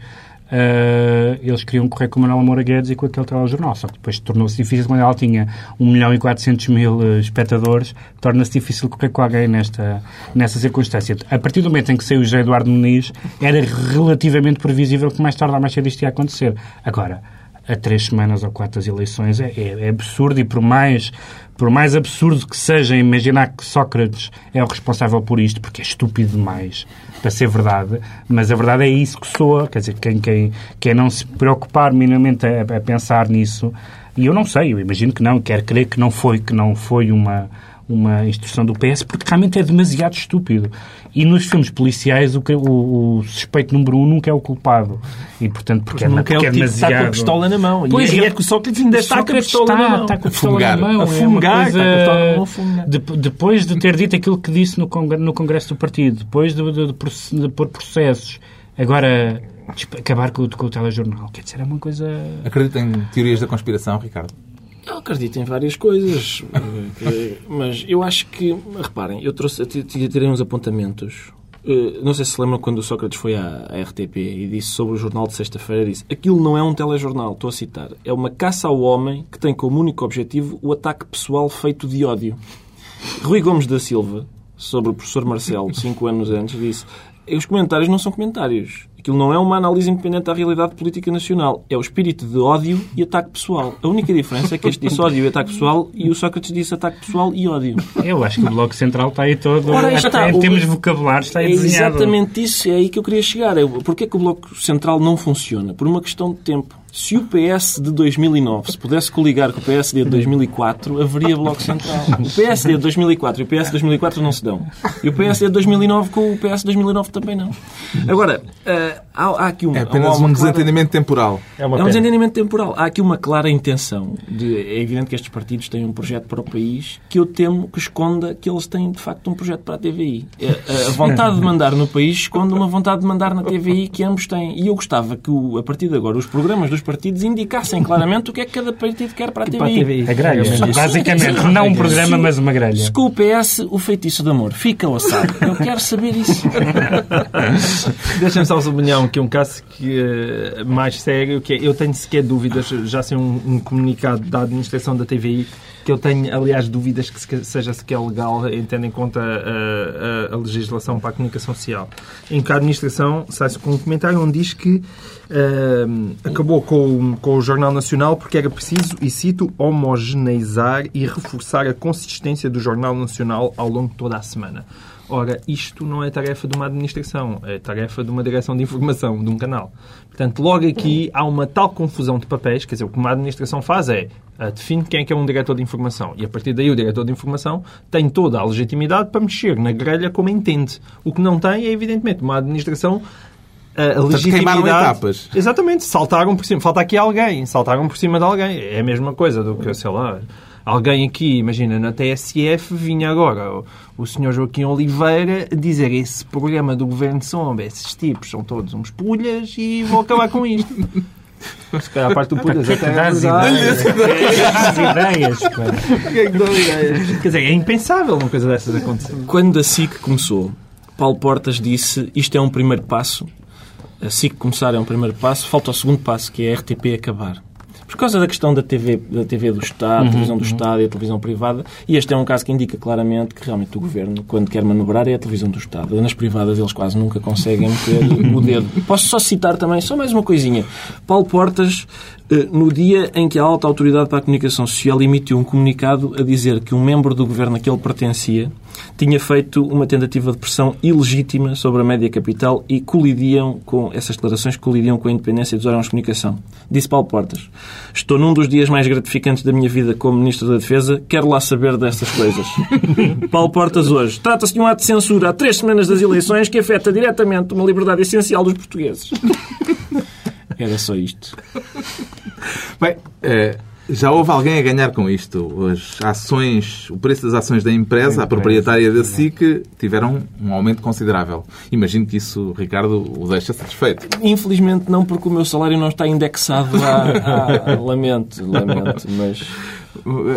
[0.55, 3.75] Uh, eles queriam correr com o Manuel Moura Guedes e com aquele telejornal.
[3.75, 5.49] Só que depois tornou-se difícil, quando ela tinha
[5.81, 10.01] 1 milhão e 400 mil uh, espectadores, torna-se difícil correr com alguém nesta,
[10.33, 11.17] nessa circunstância.
[11.29, 13.12] A partir do momento em que saiu o José Eduardo Muniz,
[13.43, 13.61] era
[13.93, 16.55] relativamente previsível que mais tarde ou mais cedo isto ia acontecer.
[16.85, 17.21] Agora,
[17.68, 21.12] a três semanas ou quatro das eleições é, é, é, absurdo e por mais,
[21.57, 25.85] por mais absurdo que seja imaginar que Sócrates é o responsável por isto, porque é
[25.85, 26.87] estúpido demais
[27.20, 30.92] para ser verdade, mas a verdade é isso que soa, quer dizer, quem, quem, quem
[30.92, 33.72] não se preocupar minimamente a, a pensar nisso,
[34.16, 36.74] e eu não sei, eu imagino que não, quero crer que não foi, que não
[36.77, 37.48] foi uma
[37.88, 40.70] uma instrução do PS, porque realmente é demasiado estúpido.
[41.14, 45.01] E nos filmes policiais, o, o, o suspeito número um nunca é o culpado.
[45.40, 46.92] E, portanto, porque, porque é, nunca é, porque é o tipo demasiado...
[46.92, 47.88] está com a pistola na mão.
[47.88, 50.03] Pois e é, é que o Sócrates ainda está com a pistola está, na mão.
[50.03, 51.01] Está com a pistola na mão.
[51.03, 52.88] A fungar, é está com a pistola na mão a fungar.
[52.88, 56.62] De, depois de ter dito aquilo que disse no, no Congresso do Partido, depois de,
[56.73, 58.40] de, de, de pôr processos,
[58.79, 59.42] agora
[59.99, 61.29] acabar com, com o telejornal.
[61.33, 62.09] Quer dizer, é uma coisa...
[62.44, 64.33] Acredita em teorias da conspiração, Ricardo?
[64.87, 66.42] Eu acredito em várias coisas,
[67.03, 71.33] eh, mas eu acho que, reparem, eu trouxe, tirei uns apontamentos.
[71.66, 74.94] Eh, não sei se se lembram quando o Sócrates foi à, RTP e disse sobre
[74.94, 78.29] o jornal de sexta-feira, disse aquilo não é um telejornal, estou a citar, é uma
[78.29, 82.37] caça ao homem que tem como único objetivo o ataque pessoal feito de ódio.
[83.23, 86.85] Rui Gomes da Silva, sobre o professor Marcelo, cinco anos antes, disse
[87.27, 88.87] os comentários não são comentários.
[89.05, 91.62] Aquilo não é uma análise independente da realidade política nacional.
[91.69, 93.75] É o espírito de ódio e ataque pessoal.
[93.83, 96.73] A única diferença é que este disse ódio e ataque pessoal e o Sócrates disse
[96.73, 97.77] ataque pessoal e ódio.
[98.03, 99.71] Eu acho que o Bloco Central está aí todo...
[99.73, 101.97] Ora, está, em termos de vocabulário está aí é desenhado.
[101.97, 102.67] exatamente isso.
[102.67, 103.59] É aí que eu queria chegar.
[103.59, 105.75] É, porquê que o Bloco Central não funciona?
[105.75, 106.75] Por uma questão de tempo.
[106.95, 111.61] Se o PS de 2009 se pudesse coligar com o PSD de 2004, haveria Bloco
[111.61, 111.97] Central.
[112.21, 114.64] O PSD de 2004 e o PS de 2004 não se dão.
[115.03, 117.51] E o PSD de 2009 com o PS de 2009 também não.
[118.07, 118.40] Agora,
[119.14, 119.78] há, há, aqui uma...
[119.78, 120.52] É apenas uma um clara...
[120.52, 121.40] desentendimento temporal.
[121.59, 122.74] É, uma é um desentendimento temporal.
[122.76, 124.14] Há aqui uma clara intenção.
[124.28, 127.68] De, é evidente que estes partidos têm um projeto para o país que eu temo
[127.68, 130.26] que esconda que eles têm, de facto, um projeto para a TVI.
[130.40, 134.02] A, a vontade de mandar no país esconde uma vontade de mandar na TVI que
[134.02, 134.61] ambos têm.
[134.61, 138.33] E eu gostava que, a partir de agora, os programas dos partidos indicassem claramente o
[138.33, 139.59] que é que cada partido quer para a TVI.
[139.59, 140.11] Para a TVI.
[140.11, 141.46] A grelha, basicamente.
[141.52, 142.76] Não um programa, mas uma grelha.
[142.76, 146.48] Se com o PS o feitiço de amor fica ossado, eu quero saber isso.
[148.20, 151.94] Deixa-me só sublinhar que é um caso que, uh, mais sério, que é, eu tenho
[151.94, 155.47] sequer dúvidas, já sem um, um comunicado da administração da TVI,
[155.85, 160.37] que eu tenho, aliás, dúvidas que seja sequer legal, tendo em conta a, a, a
[160.38, 161.88] legislação para a comunicação social.
[162.31, 167.37] Em que a administração sai-se com um comentário onde diz que uh, acabou com, com
[167.37, 172.94] o Jornal Nacional porque era preciso, e cito, homogeneizar e reforçar a consistência do Jornal
[172.94, 174.64] Nacional ao longo de toda a semana.
[175.09, 179.23] Ora, isto não é tarefa de uma administração, é tarefa de uma direção de informação,
[179.23, 179.71] de um canal.
[180.09, 183.61] Portanto, logo aqui há uma tal confusão de papéis, quer dizer, o que uma administração
[183.61, 186.55] faz é uh, define quem é que é um diretor de informação e a partir
[186.55, 190.81] daí o diretor de informação tem toda a legitimidade para mexer na grelha como entende.
[191.05, 193.03] O que não tem é, evidentemente, uma administração
[193.77, 194.61] a legitimidade...
[194.61, 195.29] etapas.
[195.35, 196.61] Exatamente, saltaram por cima.
[196.61, 198.61] Falta aqui alguém, saltaram por cima de alguém.
[198.61, 200.21] É a mesma coisa do que, sei lá,
[200.64, 203.64] alguém aqui, imagina, na TSF, vinha agora o,
[203.98, 208.90] o senhor Joaquim Oliveira dizer esse programa do Governo Sombra, esses tipos são todos uns
[208.90, 210.74] pulhas e vou acabar com isto.
[211.79, 213.81] Se calhar a parte do pulhas até é ideias.
[214.79, 215.40] ideias,
[216.14, 217.20] ideias.
[217.20, 219.14] Quer dizer, é impensável uma coisa dessas acontecer.
[219.27, 220.53] Quando a SIC começou,
[220.96, 223.27] Paulo Portas disse isto é um primeiro passo.
[224.00, 226.94] A SIC começar é um primeiro passo, falta o segundo passo, que é a RTP
[226.94, 227.42] acabar
[227.94, 230.50] por causa da questão da TV, da TV do Estado, uhum, televisão do uhum.
[230.50, 231.64] Estado e a televisão privada.
[231.87, 235.07] E este é um caso que indica claramente que realmente o Governo, quando quer manobrar,
[235.07, 235.94] é a televisão do Estado.
[236.02, 238.66] Nas privadas eles quase nunca conseguem meter o dedo.
[238.85, 240.64] Posso só citar também, só mais uma coisinha.
[241.07, 241.87] Paulo Portas,
[242.28, 246.16] eh, no dia em que a alta autoridade para a comunicação social emitiu um comunicado
[246.18, 248.50] a dizer que um membro do Governo a que ele pertencia
[248.97, 254.17] tinha feito uma tentativa de pressão ilegítima sobre a média capital e colidiam com essas
[254.17, 256.39] declarações colidiam com a independência dos órgãos de comunicação.
[256.71, 257.49] Disse Paulo Portas.
[257.93, 261.03] Estou num dos dias mais gratificantes da minha vida como Ministro da Defesa.
[261.09, 262.47] Quero lá saber dessas coisas.
[263.31, 264.21] Paulo Portas hoje.
[264.21, 267.65] Trata-se de um ato de censura há três semanas das eleições que afeta diretamente uma
[267.65, 269.11] liberdade essencial dos portugueses.
[270.59, 271.37] Era só isto.
[272.81, 275.66] Bem, é, já houve alguém a ganhar com isto.
[275.66, 280.83] As ações, o preço das ações da empresa, a proprietária da SIC, tiveram um aumento
[280.83, 281.44] considerável.
[281.70, 284.07] Imagino que isso, Ricardo, o deixa satisfeito.
[284.23, 287.73] Infelizmente não, porque o meu salário não está indexado a...
[287.73, 287.81] a...
[287.81, 289.47] lamento, lamento, mas...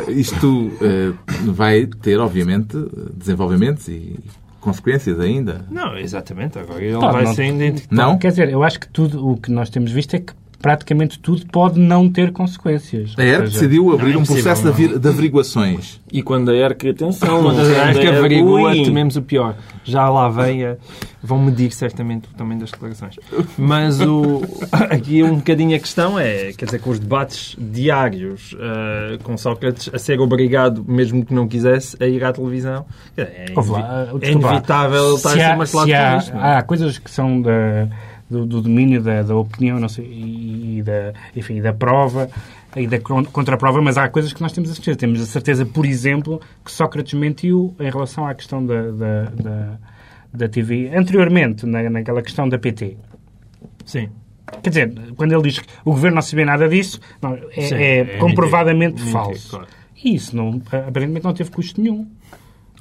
[0.10, 2.78] Isto uh, vai ter, obviamente,
[3.14, 4.20] desenvolvimentos e
[4.60, 5.66] consequências ainda.
[5.70, 6.60] Não, exatamente.
[6.60, 8.02] Agora ele vai não, ser identificado.
[8.02, 8.18] Não?
[8.18, 11.46] Quer dizer, eu acho que tudo o que nós temos visto é que praticamente tudo
[11.48, 13.14] pode não ter consequências.
[13.18, 16.00] A ERC decidiu abrir não, é um processo de, de averiguações.
[16.12, 19.56] E quando a ERC, atenção, quando a ERC averigua, tememos o pior.
[19.84, 20.78] Já lá vem, a,
[21.22, 23.16] vão medir certamente o tamanho das declarações.
[23.58, 24.42] Mas o,
[24.90, 29.90] aqui um bocadinho a questão é, quer dizer, com os debates diários uh, com Sócrates
[29.94, 34.32] a ser obrigado, mesmo que não quisesse, a ir à televisão, é, invi lá, é
[34.32, 36.58] inevitável estar a ser martelado há, isto, é?
[36.58, 37.88] há coisas que são da
[38.30, 42.30] do, do domínio da, da, opinião não sei, e, e, da, enfim, da prova
[42.76, 44.98] e da contraprova, mas há coisas que nós temos a certeza.
[44.98, 49.80] Temos a certeza, por exemplo, que Sócrates mentiu em relação à questão da, da, da,
[50.34, 52.98] da TV, anteriormente, na, naquela questão da PT.
[53.86, 54.10] Sim.
[54.62, 57.76] Quer dizer, quando ele diz que o governo não sabia nada disso, não, é, Sim,
[57.76, 59.50] é, é, comprovadamente é falso.
[59.52, 59.68] Claro.
[60.04, 62.08] E isso não, aparentemente não teve custo nenhum.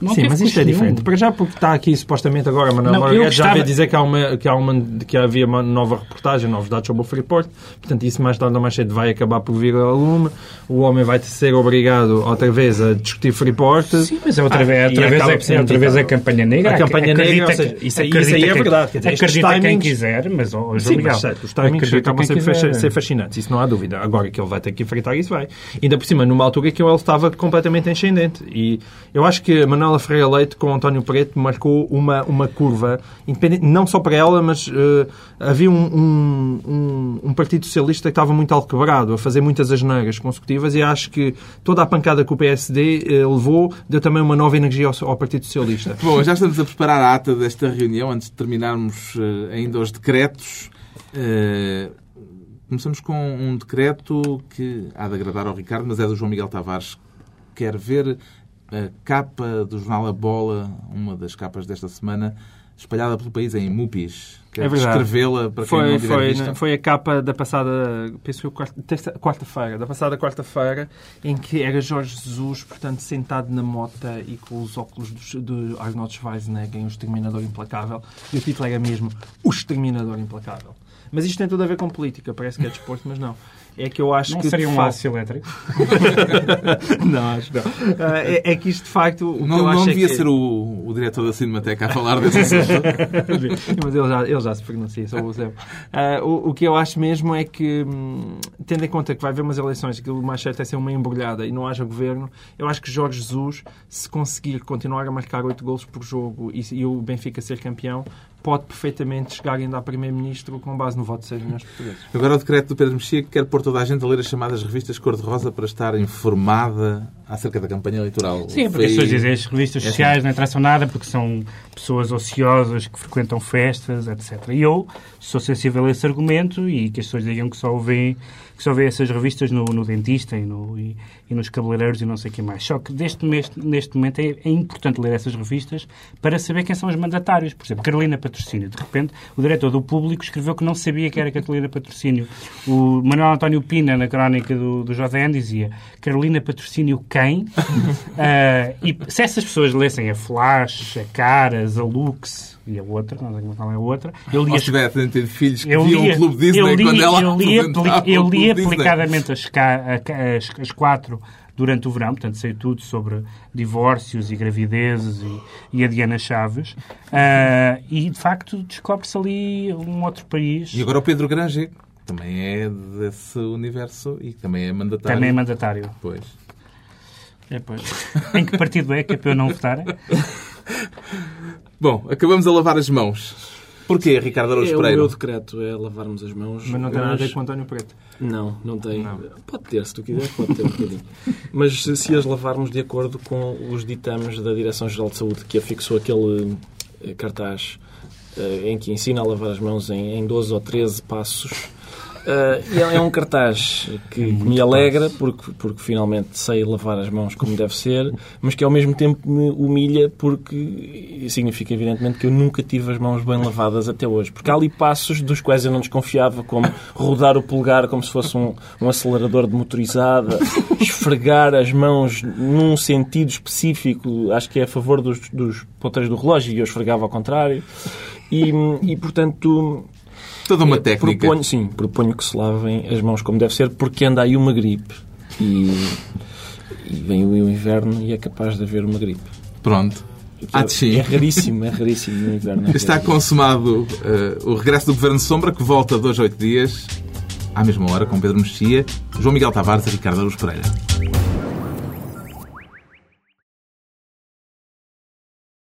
[0.00, 1.02] Não Sim, mas isto é diferente.
[1.02, 4.36] Para já, porque está aqui supostamente agora Manuel Marguerite já veio dizer que, há uma,
[4.36, 7.48] que, há uma, que havia uma nova reportagem, novos dados sobre o Freeport.
[7.80, 10.28] Portanto, isso mais tarde ou mais cedo vai acabar por vir a lume.
[10.68, 13.86] O homem vai ser obrigado outra vez a discutir Freeport.
[13.86, 16.74] Sim, mas é outra, vez, é outra, vez, é, outra vez a campanha negra.
[16.74, 18.92] A campanha negra, seja, isso, aí, isso aí é verdade.
[18.92, 22.50] Quer dizer, acredita timings, quem quiser, mas oh, sim, mas certo, os timings acabam sempre
[22.50, 23.38] a ser fascinantes.
[23.38, 23.98] Isso não há dúvida.
[23.98, 25.48] Agora que ele vai ter que enfrentar isso, vai.
[25.82, 28.44] Ainda por cima, numa altura que ele estava completamente ascendente.
[28.52, 28.78] E
[29.14, 33.86] eu acho que Manuela Ferreira Leite com António Preto marcou uma, uma curva, independente, não
[33.86, 35.06] só para ela, mas uh,
[35.38, 40.74] havia um, um, um, Partido Socialista que estava muito alquebrado, a fazer muitas asneiras consecutivas
[40.74, 44.34] e acho que toda a pancada que o PSD uh, eh, levou deu também uma
[44.34, 45.96] nova energia ao, ao, Partido Socialista.
[46.02, 49.92] Bom, já estamos a preparar a ata desta reunião, antes de terminarmos uh, ainda os
[49.92, 50.70] decretos.
[52.68, 56.48] Começamos com um decreto que há de agradar ao Ricardo, mas é do João Miguel
[56.48, 56.98] Tavares.
[57.54, 58.18] Quer ver
[58.70, 62.36] a capa do jornal A Bola, uma das capas desta semana,
[62.76, 64.40] espalhada pelo país em mupis.
[64.56, 66.54] É descrevê-la para foi, quem não tiver foi, vista?
[66.54, 67.70] Foi a capa da passada,
[68.24, 68.52] penso eu,
[69.20, 70.88] quarta-feira, da passada quarta-feira,
[71.22, 75.76] em que era Jorge Jesus, portanto, sentado na mota e com os óculos de, de
[75.78, 78.02] Arnold Schwarzenegger em O Exterminador Implacável.
[78.32, 79.10] E o título era mesmo
[79.44, 80.74] O Exterminador Implacável.
[81.12, 83.36] Mas isto tem tudo a ver com política, parece que é desporto, mas não
[83.78, 84.48] é que eu acho não que.
[84.48, 85.46] seria um aço elétrico?
[87.04, 87.62] não, acho não.
[87.62, 89.30] Uh, é, é, que isto de facto.
[89.30, 90.14] O não que eu não acho é devia é que...
[90.14, 92.82] ser o, o diretor da Cinemateca a falar desse assunto.
[93.84, 96.98] Mas ele já, ele já se pronuncia, só o Uh, o, o que eu acho
[96.98, 100.40] mesmo é que, hum, tendo em conta que vai haver umas eleições, que o mais
[100.40, 104.08] certo é ser uma embrulhada e não haja governo, eu acho que Jorge Jesus, se
[104.08, 108.04] conseguir continuar a marcar 8 golos por jogo e, e o Benfica ser campeão,
[108.46, 111.98] pode perfeitamente chegar ainda a Primeiro-Ministro com base no voto de 6 milhões de portugueses.
[112.14, 114.26] Agora o decreto do Pedro Mexia que quer pôr toda a gente a ler as
[114.26, 118.48] chamadas revistas cor-de-rosa para estar informada acerca da campanha eleitoral.
[118.48, 120.24] Sim, porque as pessoas dizem as revistas é sociais assim.
[120.24, 121.42] não interessam nada porque são
[121.76, 124.48] pessoas ociosas que frequentam festas, etc.
[124.48, 124.88] E eu
[125.20, 128.16] sou sensível a esse argumento e que as pessoas digam que só o veem
[128.56, 130.96] que só vê essas revistas no, no dentista e, no, e,
[131.28, 132.64] e, nos cabeleireiros e não sei o que mais.
[132.64, 135.86] Só que deste, neste, neste momento é, é, importante ler essas revistas
[136.22, 137.52] para saber quem são os mandatários.
[137.52, 138.70] Por exemplo, Carolina Patrocínio.
[138.70, 142.26] De repente, o diretor do Público escreveu que não sabia que era Carolina Patrocínio.
[142.66, 147.40] O Manuel António Pina, na crónica do, do JN, dizia Carolina Patrocínio quem?
[147.40, 153.18] uh, e se essas pessoas lessem a Flash, a Caras, a Lux e a outra,
[153.20, 154.12] não sei qual é a outra.
[154.32, 157.20] Eu li Ou tivessem tido filhos que viam o Clube Disney eu li, quando ela
[157.20, 161.20] eu li, eu li aplicadamente as, as, as quatro
[161.56, 163.22] durante o verão, portanto sei tudo sobre
[163.54, 166.72] divórcios e gravidezes e, e a Diana Chaves.
[166.72, 170.72] Uh, e de facto descobre-se ali um outro país.
[170.74, 171.70] E agora o Pedro Granger,
[172.04, 175.16] também é desse universo e também é mandatário.
[175.16, 175.90] Também é mandatário.
[176.00, 176.45] Pois.
[177.50, 177.82] É, pois.
[178.34, 179.78] em que partido é que é para eu não votar?
[181.80, 183.54] Bom, acabamos a lavar as mãos.
[183.86, 184.96] Porquê, Ricardo Araújo é, Pereira?
[184.96, 186.66] O meu decreto é lavarmos as mãos.
[186.66, 187.94] Mas não tem nada a ver com António Preto.
[188.20, 189.02] Não, não tem.
[189.02, 189.20] Não.
[189.46, 191.02] Pode ter, se tu quiseres, pode ter um bocadinho.
[191.52, 195.98] Mas se as lavarmos de acordo com os ditames da Direção-Geral de Saúde, que afixou
[195.98, 196.56] aquele
[197.02, 197.78] eh, cartaz
[198.36, 201.68] eh, em que ensina a lavar as mãos em, em 12 ou 13 passos
[202.26, 207.36] Uh, é, um cartaz que é me alegra porque, porque finalmente sei lavar as mãos
[207.36, 212.30] como deve ser, mas que ao mesmo tempo me humilha porque significa evidentemente que eu
[212.32, 214.32] nunca tive as mãos bem lavadas até hoje.
[214.32, 218.10] Porque há ali passos dos quais eu não desconfiava, como rodar o polegar como se
[218.10, 220.36] fosse um, um acelerador de motorizada,
[220.80, 226.16] esfregar as mãos num sentido específico, acho que é a favor dos, dos ponteiros do
[226.16, 227.62] relógio e eu esfregava ao contrário.
[228.32, 228.52] E,
[228.82, 229.84] e portanto,
[230.46, 231.18] Toda uma técnica.
[231.18, 234.52] Proponho, sim, proponho que se lavem as mãos como deve ser, porque anda aí uma
[234.52, 234.94] gripe.
[235.40, 235.70] E,
[236.88, 239.20] e vem o inverno e é capaz de haver uma gripe.
[239.62, 240.04] Pronto.
[240.52, 242.68] Ah, é, é raríssimo, é raríssimo no inverno.
[242.68, 246.86] É Está consumado uh, o regresso do Governo Sombra, que volta dois, oito dias,
[247.54, 248.84] à mesma hora, com Pedro Mexia,
[249.18, 250.62] João Miguel Tavares e Ricardo Aruz Pereira.